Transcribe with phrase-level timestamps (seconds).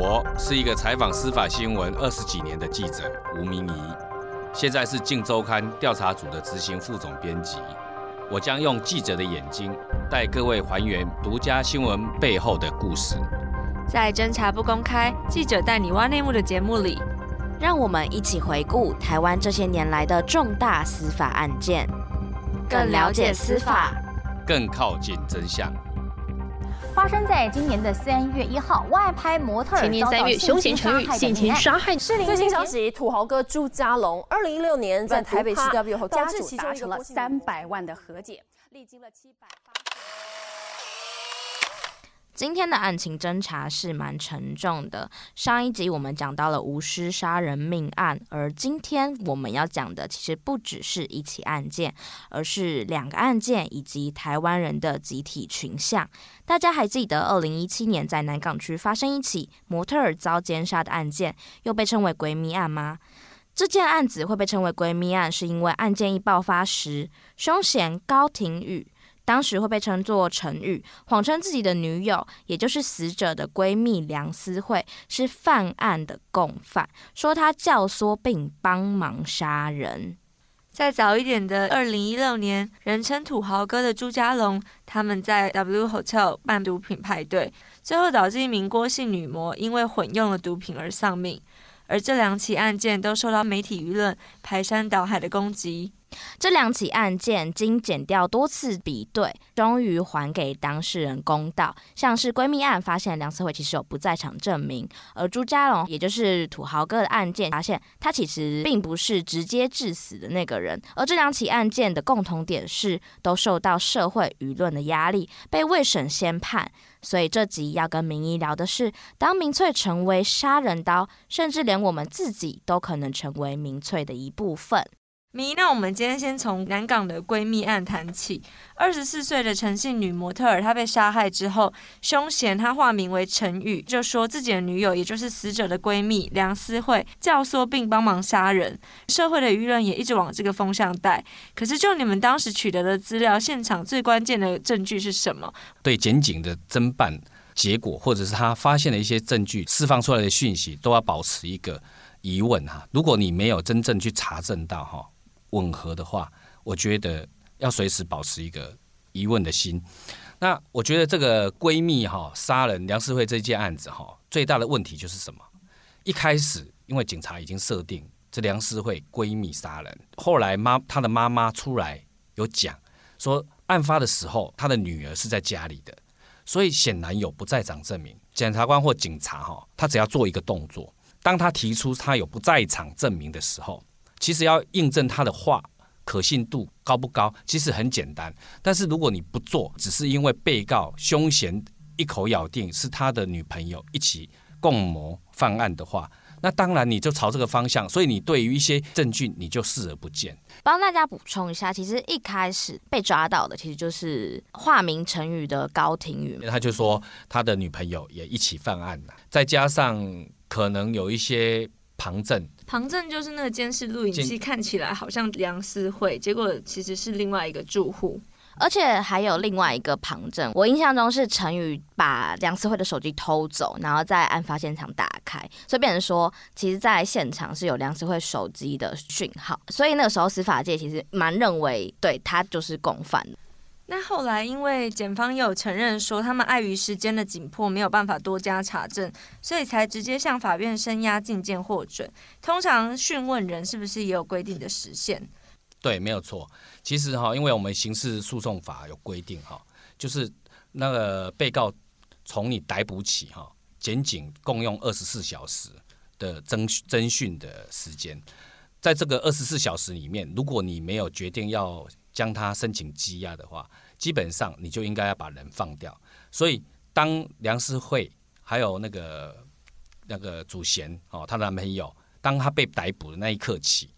[0.00, 3.72] 我是一个采访司法新闻二十几年的记者吴明仪，
[4.54, 7.58] 现在是《镜周刊》调查组的执行副总编辑。
[8.30, 9.76] 我将用记者的眼睛
[10.08, 13.16] 带各位还原独家新闻背后的故事。
[13.88, 17.02] 在侦查不公开、记者带你挖内幕的节目里，
[17.58, 21.88] 让我们一起回顾台湾这些年来的重大司法案件，
[22.70, 23.92] 更了解司法，
[24.46, 25.72] 更靠近真相。
[26.98, 31.94] 发生在今年的三月一号，外拍模特儿今年三月凶嫌成宇性侵杀害。
[31.94, 39.46] 最新消息，土豪哥朱家龙，二零一六年在台北市交易后，家主达成了三百万的和解，历经了七百。
[42.38, 45.10] 今天的案情侦查是蛮沉重的。
[45.34, 51.92] 上一集我们讲到了无师杀人命案，而今天我们要讲的其实不只是一起案件，
[52.30, 56.08] 而是两个案件以及台湾人的集体群像。
[56.44, 63.00] 大家还记得二零一七年在南港区发生一起模特儿遭奸杀的案件，又被称为“闺蜜案”吗？
[63.52, 68.86] 这件案子会被称为“闺蜜案”，是因为案件一爆发时，凶嫌高庭宇。
[69.28, 80.16] 当时会被称作陈宇，谎称自己的女友，也就是死者的闺蜜梁思慧是犯案的共犯，说她教唆并帮忙杀人。
[80.70, 91.38] 在早一点的二零一六年，人称土豪哥的朱家龙，他们在 W Hotel 办毒品派对，最后导致一名郭姓女模因为混用了毒品而丧命。
[91.86, 95.92] 而这两起案件都受到媒体舆论排山倒海的攻击。
[96.38, 101.74] 这两起案件经剪掉多次比对，终于还给当事人公道。
[101.94, 110.80] 像是闺蜜案，发现梁思慧其实有不在场证明；而朱家龙，也就是土豪哥的案件，发现他其实并不是直接致死的那个人。
[110.96, 116.70] 而这两起案件的共同点是，都受到社会舆论的压力，被未审先判。
[117.02, 124.84] 所以这集要跟明一聊的是，当民粹成为杀人刀，甚至连我们自己都可能成为民粹的一部分。
[125.32, 128.42] 咪，那我们今天先从南港的闺蜜案谈起。
[128.74, 138.78] 二十四岁的陈姓女模特儿，她被杀害之后，凶嫌她化名为陈宇，就说自己的女友，也就是死者的闺蜜梁思慧教唆并帮忙杀人。
[139.08, 141.22] 社会的舆论也一直往这个风向带。
[141.54, 145.52] 可是，就你们当时取得的资料，现场最关键的证据是什么？
[145.82, 147.20] 对检警的侦办
[147.54, 151.82] 结果，或者是他发现的一些证据释放出来的讯息，都要保持一个
[152.22, 152.88] 疑问哈。
[152.92, 155.06] 如果你没有真正去查证到哈。
[155.50, 156.30] 吻合的话，
[156.62, 157.26] 我觉得
[157.58, 158.76] 要随时保持一个
[159.12, 159.82] 疑问的心。
[160.38, 165.40] 那我觉得这个闺蜜哈杀人梁思慧这件案子哈，最大的问题就是什么？
[166.04, 172.04] 一开始因为警察已经设定这梁思慧闺蜜杀人，后来妈她的妈妈出来
[172.36, 172.78] 有讲
[173.18, 175.96] 说，案发的时候她的女儿是在家里的，
[176.44, 178.16] 所以显然有不在场证明。
[178.32, 183.82] 检察官或警察哈，他只要做一个动作，当他提出他有不在场证明的时候。
[184.18, 185.62] 其实要印证他的话
[186.04, 188.34] 可信度高不高，其实很简单。
[188.62, 191.62] 但是如果你不做，只是因为被告凶嫌
[191.96, 197.86] 一口咬定是他的女朋友一起共谋犯案的话，那当然你就朝这个方向。
[197.88, 200.34] 所以你对于一些证据你就视而不见。
[200.62, 211.68] 帮大家补充一下，其实一开始被抓到的其实就是化名陈宇的高庭宇，他就说他的女朋友也一起犯案了，再加上可能有一些。
[211.98, 218.20] 旁证，旁证就是那个监视录影器，看起来好像梁思慧，结果其实是另外一个住户，
[218.56, 220.52] 而且还有另外一个旁证。
[220.54, 233.26] 我印象中是陈宇把梁思慧的手机偷走，然后在案发现场打开，所以变成说，其实在现场是有梁思慧手机的讯号，所以那个时候司法界其实蛮认为，对，他就是共犯。
[233.90, 239.10] 那后来，因为检方也有承认说，他们碍于时间的紧迫，没有办法多加查证，
[239.40, 242.10] 所以才直接向法院声押禁见获准。
[242.42, 245.26] 通常讯问人是不是也有规定的时限？
[245.80, 246.46] 对，没有错。
[246.82, 249.58] 其实哈，因为我们刑事诉讼法有规定哈，
[249.96, 250.30] 就是
[250.72, 251.72] 那个被告
[252.26, 255.70] 从你逮捕起哈，检警共用二十四小时
[256.18, 258.20] 的侦侦讯的时间，
[258.80, 266.00] 在这个二十四小时里面，如果你没有决定要将他申请羁押的话，基本上你就应该要把人放掉。
[266.30, 268.10] 所以，当梁思慧
[268.42, 269.36] 还有那个
[270.06, 273.92] 那个祖贤哦，她男朋友，当他被逮捕的那一刻起，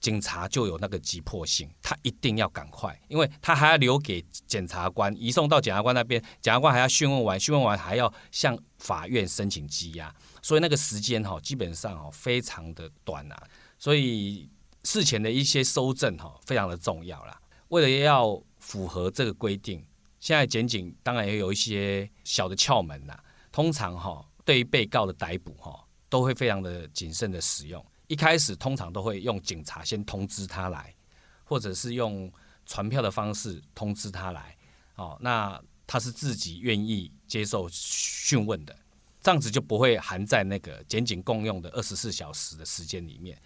[0.00, 13.42] 警察就有那个急迫性，他一定要赶快，因为他还要留给检察官移送到检察官那边，检察官还要讯问完，讯问完还要向法院申请羁押，所以那个时间哈，基本上哈非常的短啊。
[13.78, 14.48] 所以
[14.84, 17.40] 事前的一些搜证哈，非常的重要啦。
[17.68, 19.84] 为了要符合这个规定，
[20.20, 23.18] 现在检警当然也有一些小的窍门呐。
[23.52, 27.84] 通常哈，对于被告的逮捕哈，都会非常的谨慎的使用。
[28.06, 30.94] 一开始通常都会用警察先通知他来，
[31.42, 32.32] 或者是用
[32.64, 34.56] 传票的方式通知他来。
[34.94, 38.76] 哦，那他是自己愿意接受讯问的，
[39.22, 43.36] 这样子就不会含在那个检警共用的二十四小时的时间里面。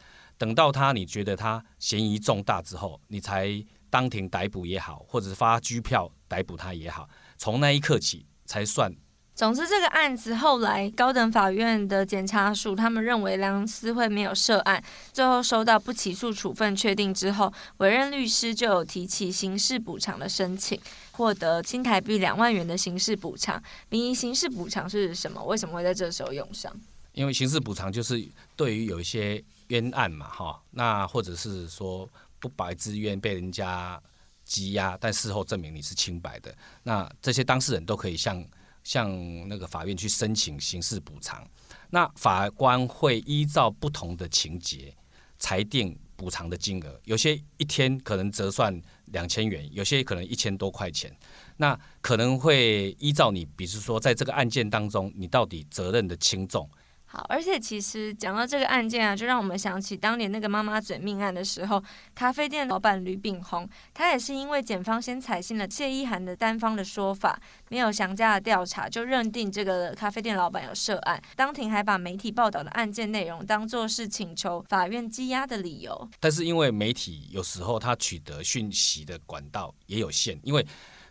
[0.41, 7.07] 等到他你觉得他嫌疑重大之后，你才当庭逮捕也好，或者是发拘票逮捕他也好，
[7.37, 8.91] 从那一刻起才算。
[9.35, 14.83] 总之，这个案子后来高等法院的检察署他们认为梁思慧没有涉案，
[15.13, 20.81] 最后收到不起诉处分确定之后，委任律师就有提起刑事补偿的申请，
[21.13, 23.63] 获得新台币两万元的刑事补偿。
[23.91, 25.45] 民营刑事补偿是什么？
[25.45, 26.75] 为什么会在这时候用上？
[27.13, 28.27] 因为刑事补偿就是
[28.57, 32.09] 对于有一些冤案嘛，哈，那或者是说
[32.39, 34.01] 不白之冤被人家
[34.47, 38.47] 羁押，但事后证明你是清白的，那这些当事人都可以向。
[38.83, 39.11] 向
[39.47, 41.47] 那个法院去申请刑事补偿，
[41.91, 44.97] 那法官会依照不同的情节
[45.39, 48.81] 裁定补偿的金额，有些一天可能折算
[49.13, 51.15] 两千元，有些可能一千多块钱，
[51.59, 56.69] 那可能会依照你，比如说在这个案件当中，你到底责任的轻重。
[57.13, 61.83] 好，而且其实讲到这个案件啊，就让我们想起当年那个妈妈嘴命案的时候，
[62.15, 67.37] 咖啡店老板吕炳宏，他也是因为检方先采信了谢依涵的单方的说法，
[67.69, 76.09] 没有详加的调查，就认定这个咖啡店老板有涉案，当庭还把媒体报道的案件内容当作是请求法院羁押的理由。
[76.21, 80.65] 但是因为媒体有时候他取得讯息的管道也有限，因为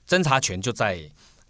[0.07, 0.97] 侦查权就在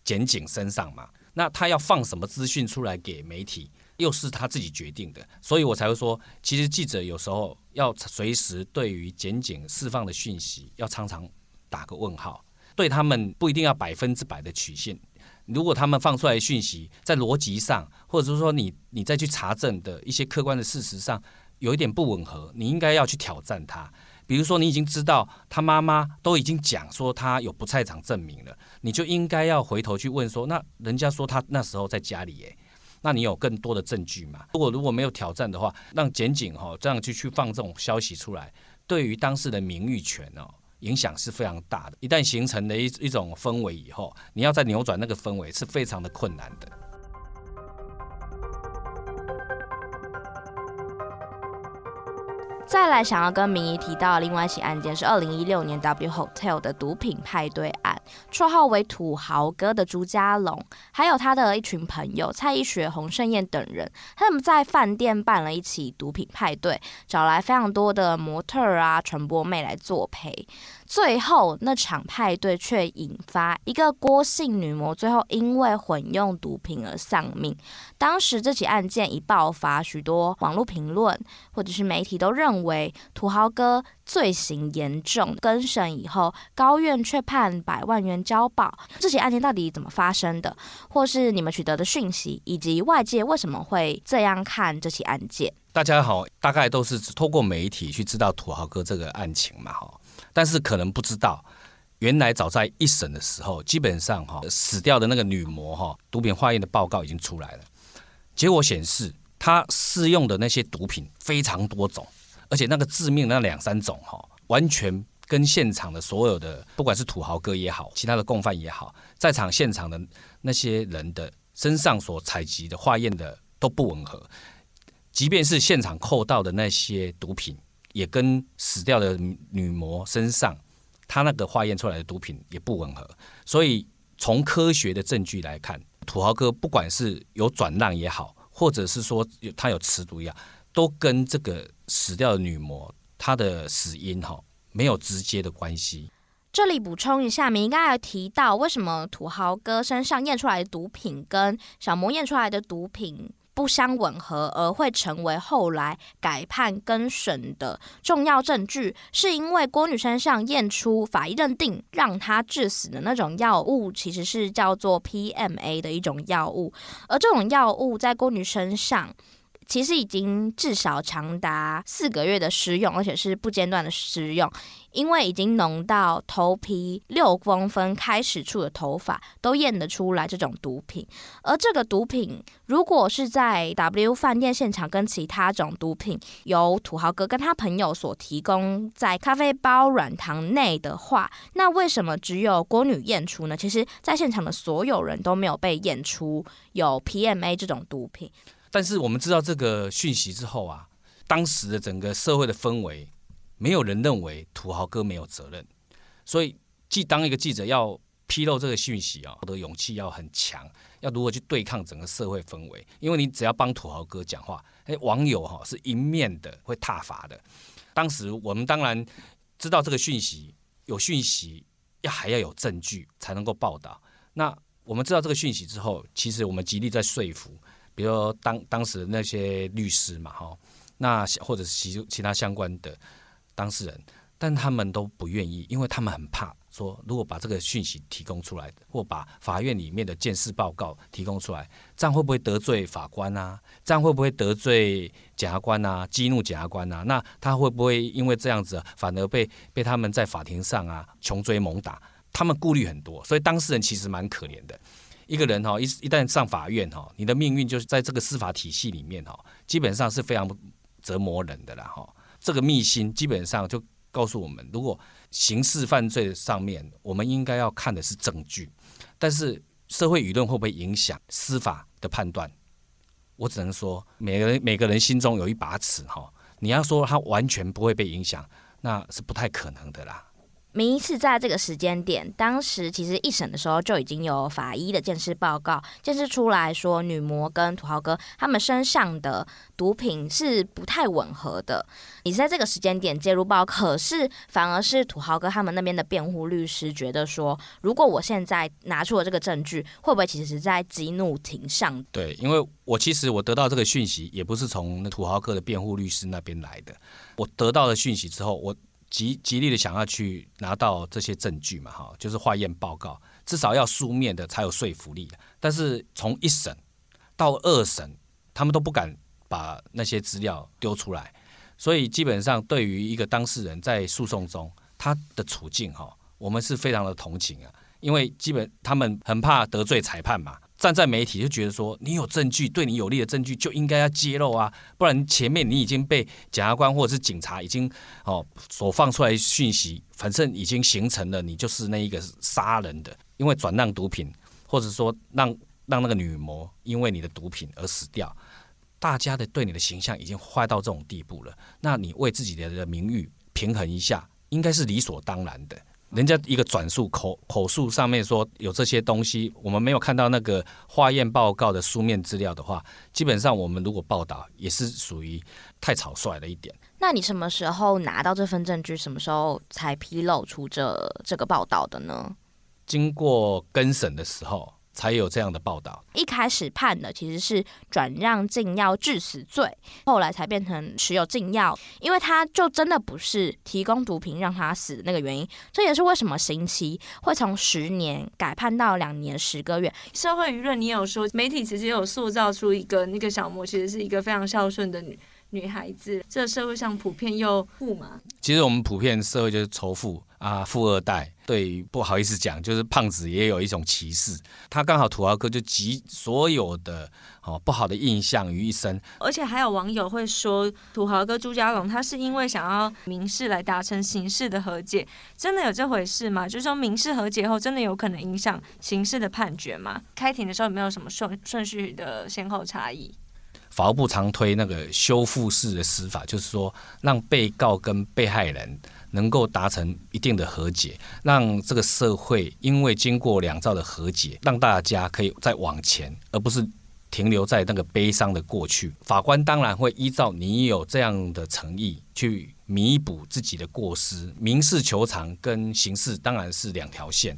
[0.03, 3.69] 检警身上嘛，那他要放什么资讯出来给媒体？
[3.99, 11.29] 又是他自己决定的，所以我才会说，其实记者有时候要随时对于检警释放的讯息，要常常
[11.69, 12.43] 打个问号，
[12.75, 14.99] 对他们不一定要百分之百的取信。
[15.45, 21.21] 如果他们放出来的讯息在逻辑上，或者是说你你再去查证的一些客观的事实上
[21.57, 23.91] 有一点不吻合，你应该要去挑战他。
[24.25, 32.57] 比如说你已经知道他妈妈都已经讲说他有不在场证明了，你就应该要回头去问说，那人家说他那时候在家里耶。
[33.01, 34.45] 那你有更多的证据嘛？
[34.53, 38.51] 如果如果没有挑战的话，让检警哈这样去去放这种消息出来，
[38.85, 40.49] 对于当事人名誉权哦
[40.79, 41.97] 影响是非常大的。
[41.99, 46.67] 一旦形成了一一种氛围以后，你要再扭转那个氛围是非常的困难的。
[52.67, 57.88] 再来想要跟明仪提到另外一起案件是二零一六年 W Hotel 的毒品派对案，
[58.31, 70.47] 绰号为土豪哥的朱家龙，还有他的一群朋友蔡一雪、洪胜燕等人，他们在饭店办了一起毒品派对，找来非常多的模特啊、传播妹来作陪。
[70.85, 77.55] 最后那场派对却引发一个郭姓女模，最后因为混用毒品而丧命。
[77.95, 81.15] 当时这起案件一爆发，许多网络评论
[81.51, 85.35] 或者是媒体都认为土豪哥罪行严重。
[85.39, 88.77] 更审以后，高院却判百万元交保。
[88.99, 90.55] 这起案件到底怎么发生的？
[90.89, 95.53] 或是你们取得的讯息，以及外界为什么会这样看这起案件？
[95.71, 99.99] 大家好，大概都是透过媒体去知道土豪哥这个案情嘛，哈。
[100.33, 101.43] 但是可能不知道，
[101.99, 107.63] 原来早在一审的时候，基本上哈死掉的那个女模哈毒品化验的报告已经出来了，
[108.35, 112.05] 结果显示她试用的那些毒品非常多种，
[112.49, 119.97] 而且那个致命的那两三种哈，完全跟现场的所有的不管是土豪哥也好，其他的共犯也好，在场现场的
[120.41, 124.29] 那些人的身上所采集的化验的都不吻合，
[125.13, 127.57] 即便是现场扣到的那些毒品。
[127.93, 129.17] 也跟死掉的
[129.49, 130.55] 女模身上，
[131.07, 133.09] 她那个化验出来的毒品也不吻合，
[133.47, 140.33] 所以从科学的证据来看，土豪哥不管是有转让也好，或者是说他有持毒药，
[140.71, 144.39] 都跟这个死掉的女模她的死因哈
[144.71, 146.11] 没有直接的关系。
[146.51, 166.73] 这里补充一下，明刚才有提到，为什么土豪哥身上验出来的毒品跟小魔验出来的毒品不相吻合，而会成为后来改判更审的重要证据，是因为郭女身上验出法医认定让她致死的那种药物，其实是叫做 PMA 的一种药物，
[167.07, 169.13] 而这种药物在郭女身上
[169.69, 174.51] 其实已经至少长达四个月的使用，而且是不间断的使用，
[174.91, 181.07] 因为已经浓到头皮六公分开始处的头发都验得出来这种毒品。
[181.43, 193.55] 而这个毒品如果是在 W 饭店现场跟其他种毒品由土豪哥跟他朋友所提供在咖啡包软糖内的话，那为什么只有郭女验出呢？
[193.55, 198.31] 其实，在现场的所有人都没有被验出有 PMA 这种毒品。
[198.71, 200.87] 但是我们知道这个讯息之后啊，
[201.27, 203.07] 当时的整个社会的氛围，
[203.57, 205.65] 没有人认为土豪哥没有责任。
[206.23, 206.55] 所以，
[206.87, 212.85] 既当一个记者要披露这个讯息啊，我的勇气要很强，要如何去对抗整个社会氛围？
[212.99, 217.41] 因为你只要帮土豪哥讲话，哎，网友哈是一面的会挞伐的。
[217.93, 219.03] 当时我们当然
[219.57, 220.53] 知道这个讯息，
[220.85, 221.65] 有讯息
[222.01, 223.99] 要还要有证据才能够报道。
[224.33, 227.57] 那我们知道这个讯息之后，其实我们极力在说服。
[227.99, 230.57] 比如说当当时那些律师嘛，哈，
[230.99, 232.97] 那或者是其其他相关的
[233.53, 234.01] 当事人，
[234.37, 243.59] 但他们都不愿意，因为他们很怕说，如果把这个讯息提供出来，或把法院里面的鉴识报告提供出来，这样会不会得罪法官啊？
[243.83, 246.07] 这样会不会得罪检察官啊？
[246.07, 247.03] 激怒检察官啊？
[247.05, 252.01] 那他会不会因为这样子，反而被被他们在法庭上啊穷追猛打？
[252.31, 254.79] 他们顾虑很多，所以当事人其实蛮可怜的。
[255.29, 260.49] 一个人哈，一一旦上法院哈，你的命运就是在这个司法体系里面哈，基本上是非常
[261.03, 262.07] 折磨人的啦哈。
[262.39, 268.71] 这个秘辛基本上就告诉我们，如果刑事犯罪上面，我们应该要看的是证据，
[269.19, 272.51] 但是社会舆论会不会影响司法的判断？
[273.35, 276.33] 我只能说，每个人每个人心中有一把尺哈。
[276.57, 278.43] 你要说他完全不会被影响，
[278.81, 280.25] 那是不太可能的啦。
[280.71, 289.45] 名医是在这个时间点，当时其实一审的时候就已经有法医的鉴识报告，鉴识出来说女模跟土豪哥他们身上的
[289.75, 291.83] 毒品是不太吻合的。
[292.23, 302.05] 你在这个时间点介入报，可是反而是土豪哥他们那边的辩护律师觉得说，如果我现在拿出了这个证据，会不会其实是在激怒庭上？
[302.11, 306.95] 对，因为我其实我得到这个讯息也不是从那土豪哥的辩护律师那边来的，
[307.37, 308.75] 我得到了讯息之后，我。
[309.09, 315.27] 极极力的想要去拿到这些证据嘛，哈，就是化验报告，至少要书面的才有说服力。
[315.59, 316.75] 但是从一审
[317.35, 318.15] 到二审，
[318.53, 319.15] 他们都不敢
[319.47, 321.33] 把那些资料丢出来，
[321.77, 330.57] 所以基本上对于一个当事人在诉讼中他的处境，哈，我们是非常的同情啊，因为基本他们很怕得罪裁判嘛。
[330.79, 337.91] 站在媒体就觉得说，你有证据，对你有利的证据就应该要揭露啊，不然前面你已经被检察官或者是警察已经
[338.23, 344.31] 哦所放出来讯息，反正已经形成了，你就是那一个杀人的，因为转让毒品，
[344.65, 345.53] 或者说让
[345.85, 348.33] 让那个女模因为你的毒品而死掉，
[348.99, 355.77] 大家的对你的形象已经坏到这种地步了，那你为自己的名誉平衡一下，应该是理所当然的。
[356.11, 365.41] 人家一个转述口口述上面说有这些东西，我们没有看到那个化验报告的书面资料的话，基本上我们如果报道也是属于
[365.79, 366.73] 太草率了一点。
[366.97, 368.97] 那你什么时候拿到这份证据？
[368.97, 372.35] 什么时候才披露出这这个报道的呢？
[372.87, 374.73] 经过更审的时候。
[374.91, 376.03] 才有这样的报道。
[376.13, 379.69] 一开始判的其实是转让禁药致死罪，
[380.05, 385.47] 后来才变成持有禁药，因为他就真的不是提供毒品让他死的那个原因。
[385.71, 389.93] 这也是为什么刑期会从十年改判到两年十个月。
[390.13, 395.17] 社会舆论，你有说媒体其实有塑造出一个那个小莫，其实是一个非常孝顺的女
[395.51, 396.23] 女孩子。
[396.29, 398.19] 这个社会上普遍又富嘛？
[398.41, 400.23] 其实我们普遍社会就是仇富。
[400.39, 404.39] 啊，富二代，对，不好意思讲，就是胖子也有一种歧视。
[404.69, 407.11] 他刚好土豪哥就集所有的
[407.43, 409.01] 哦不好的印象于一身。
[409.19, 416.47] 而且还有网友会说，土豪哥朱家龙他是因为想要民事来达成刑事的和解，真的有这回事吗？
[416.47, 420.01] 就是说民事和解后，真的有可能影响刑事的判决吗？
[420.15, 423.13] 开庭的时候有没有什么顺顺序的先后差异？
[423.79, 428.77] 法务部常推那个修复式的司法，就是说让被告跟被害人。
[429.11, 436.63] 能够达成一定的和解，让这个社会因为经过两造的和解，让大家可以再往前，而不是
[437.09, 438.93] 停留在那个悲伤的过去。
[439.01, 444.31] 法官当然会依照你有这样的诚意去弥补自己的过失。
[444.37, 447.35] 民事求偿跟刑事当然是两条线，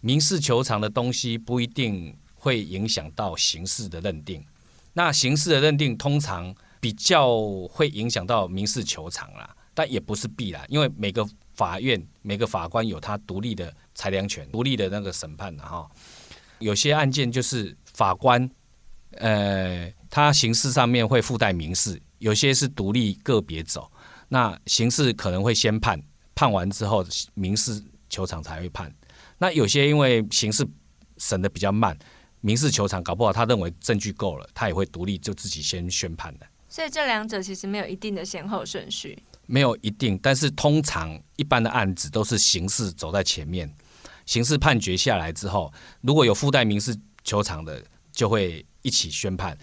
[0.00, 4.42] 民事求偿的东西不一定会影响到刑事的认定，
[4.94, 7.36] 那刑事的认定通常比较
[7.68, 9.56] 会影响到民事求偿啦。
[9.74, 15.90] 但也不是必然，因为每个法院、每个法官有他独立的裁量权、独立的那个审判的哈。
[16.58, 18.48] 有些案件就是法官，
[19.12, 23.90] 呃，他刑事上面会附带民事，有些是独立个别走。
[24.28, 25.98] 那刑事可能会先判，
[26.34, 28.94] 判完之后民事求偿才会判。
[29.38, 30.68] 那有些因为刑事
[31.16, 31.98] 审得比较慢，
[32.42, 36.46] 民事求偿搞不好他认为证据够了，他也会独立就自己先宣判的。
[36.68, 39.18] 所以这两者其实没有一定的先后顺序。
[39.46, 43.70] 没有一定，但是通常一般的案子都是刑事走在前面，
[44.24, 49.56] 刑事判决下来之后，如果有附带民事求偿的，就会一起宣判。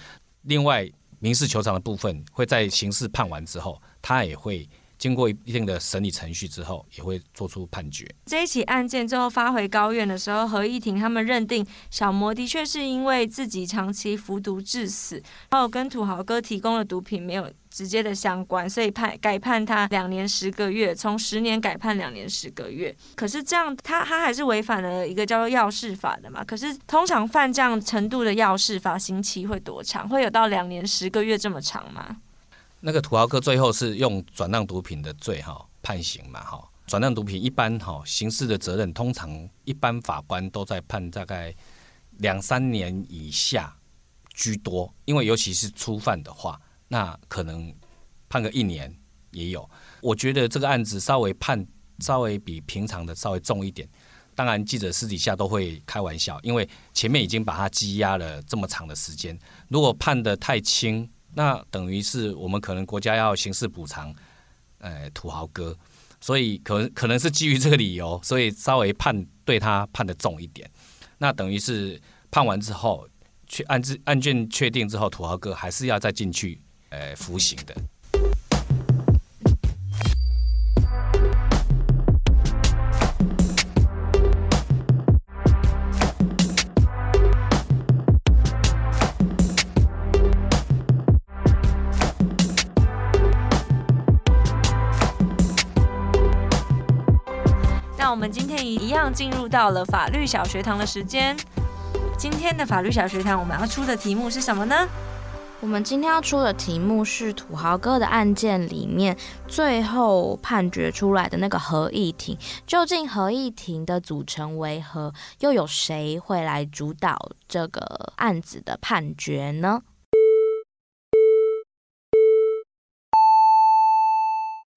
[0.44, 0.88] 另外，
[1.20, 8.06] 民事求偿的部分会在刑事判完之后，他也会经过一定的审理程序之后，也会做出判决。
[8.26, 22.94] 这一起案件最后发回高院的时候，合议庭他们认定小魔的确是因为自己长期服毒致死，然后跟土豪哥提供的毒品没有直接的相关，所以判改判他两年十个月，从十年改判两年十个月。
[23.16, 26.44] 可是这样，他他还是违反了一个叫做药事法的嘛？
[26.44, 30.10] 可是通常犯这样程度的药事法，刑期会多长？
[30.10, 32.18] 会有到两年十个月这么长吗？
[32.82, 36.70] 那个土豪哥最后是用转让毒品的罪哈判刑嘛哈？
[36.88, 41.54] 转让毒品一般哈刑事的责任，通常一般法官都在判大概
[42.18, 43.76] 两三年以下
[44.34, 46.60] 居多，因为尤其是初犯的话。
[46.92, 47.72] 那可能
[48.28, 48.92] 判个一年
[49.30, 49.70] 也有，
[50.02, 51.64] 我觉得这个案子稍微判
[52.00, 53.88] 稍微比平常的稍微重一点。
[54.34, 64.14] 当然，记者私底下都会开玩笑，因为前面已经把他羁押了这么长的时间，如果判得太轻，那等于是我们可能国家要刑事补偿，
[64.80, 65.78] 呃，土豪哥，
[66.20, 70.70] 所以可能可能是基于这个理由，所以稍微判对他判的重一点。
[71.18, 73.08] 那等于是判完之后，
[73.48, 76.60] 确案子案卷确定之后，土豪哥还是要再进去。
[76.90, 77.76] 呃，服刑的。
[99.14, 101.36] 进入到了法律小学堂的时间。
[102.18, 104.88] 今天的法律小学堂，我们要出的题目是什么呢？
[105.62, 115.14] 我们今天要出的题目是土豪哥的案件里面最后判决出来的那个合议庭，究竟合议庭的组成为何？
[115.40, 119.82] 又有谁会来主导这个案子的判决呢？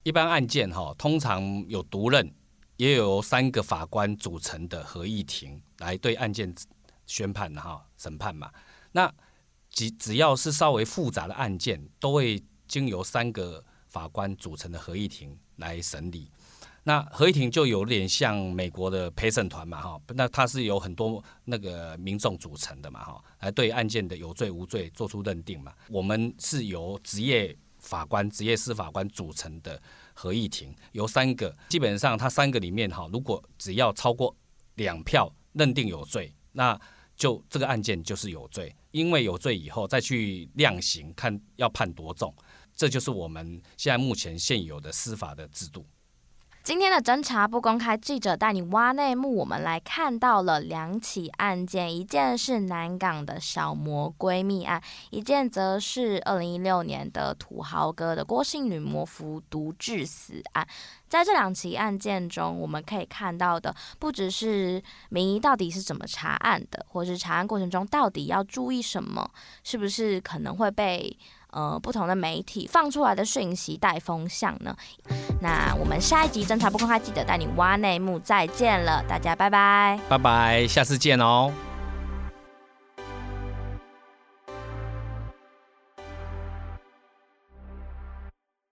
[0.02, 2.34] 一般案件哈，通常有独任，
[2.82, 6.52] 也有三个法官组成的合议庭来对案件
[7.06, 8.50] 宣判哈审判嘛。
[8.90, 9.08] 那
[9.70, 16.28] 只只要是稍微复杂的案件，都会经由三个法官组成的合议庭来审理。
[16.82, 25.72] 那合议庭就有点像美国的陪审团嘛，哈，那它是由很多那个民众组成的嘛，哈，来对案件的有罪无罪做出认定嘛。
[25.88, 29.80] 我们是由职业法官、职业司法官组成的
[30.14, 34.34] 合议庭，由三个，基本上它三个里面哈，如果只要超过
[34.74, 36.78] 两票认定有罪，那
[37.16, 38.74] 就这个案件就是有罪。
[38.90, 42.34] 因为有罪以后再去量刑，看要判多重，
[42.76, 45.86] 这就是我们现在目前现有的司法的制度。
[46.64, 49.34] 今天的侦查不公开，记者带你挖内幕。
[49.34, 60.64] 我们来看到了两起案件，一件是南港的小魔闺蜜案，一件则是二零一六年的土豪哥的郭姓女魔服毒致死案。
[61.08, 69.28] 在这两起案件中，我们可以看到的不只是民意到底是怎么查案的，或是查案过程中到底要注意什么，
[69.64, 71.18] 是不是可能会被。
[71.52, 74.76] 呃，不同的媒体放出来的讯息带风向呢？
[75.40, 81.52] 那我们下一集侦查不公开，记得带你挖内幕，再见了，大家拜拜，拜拜，下次见哦。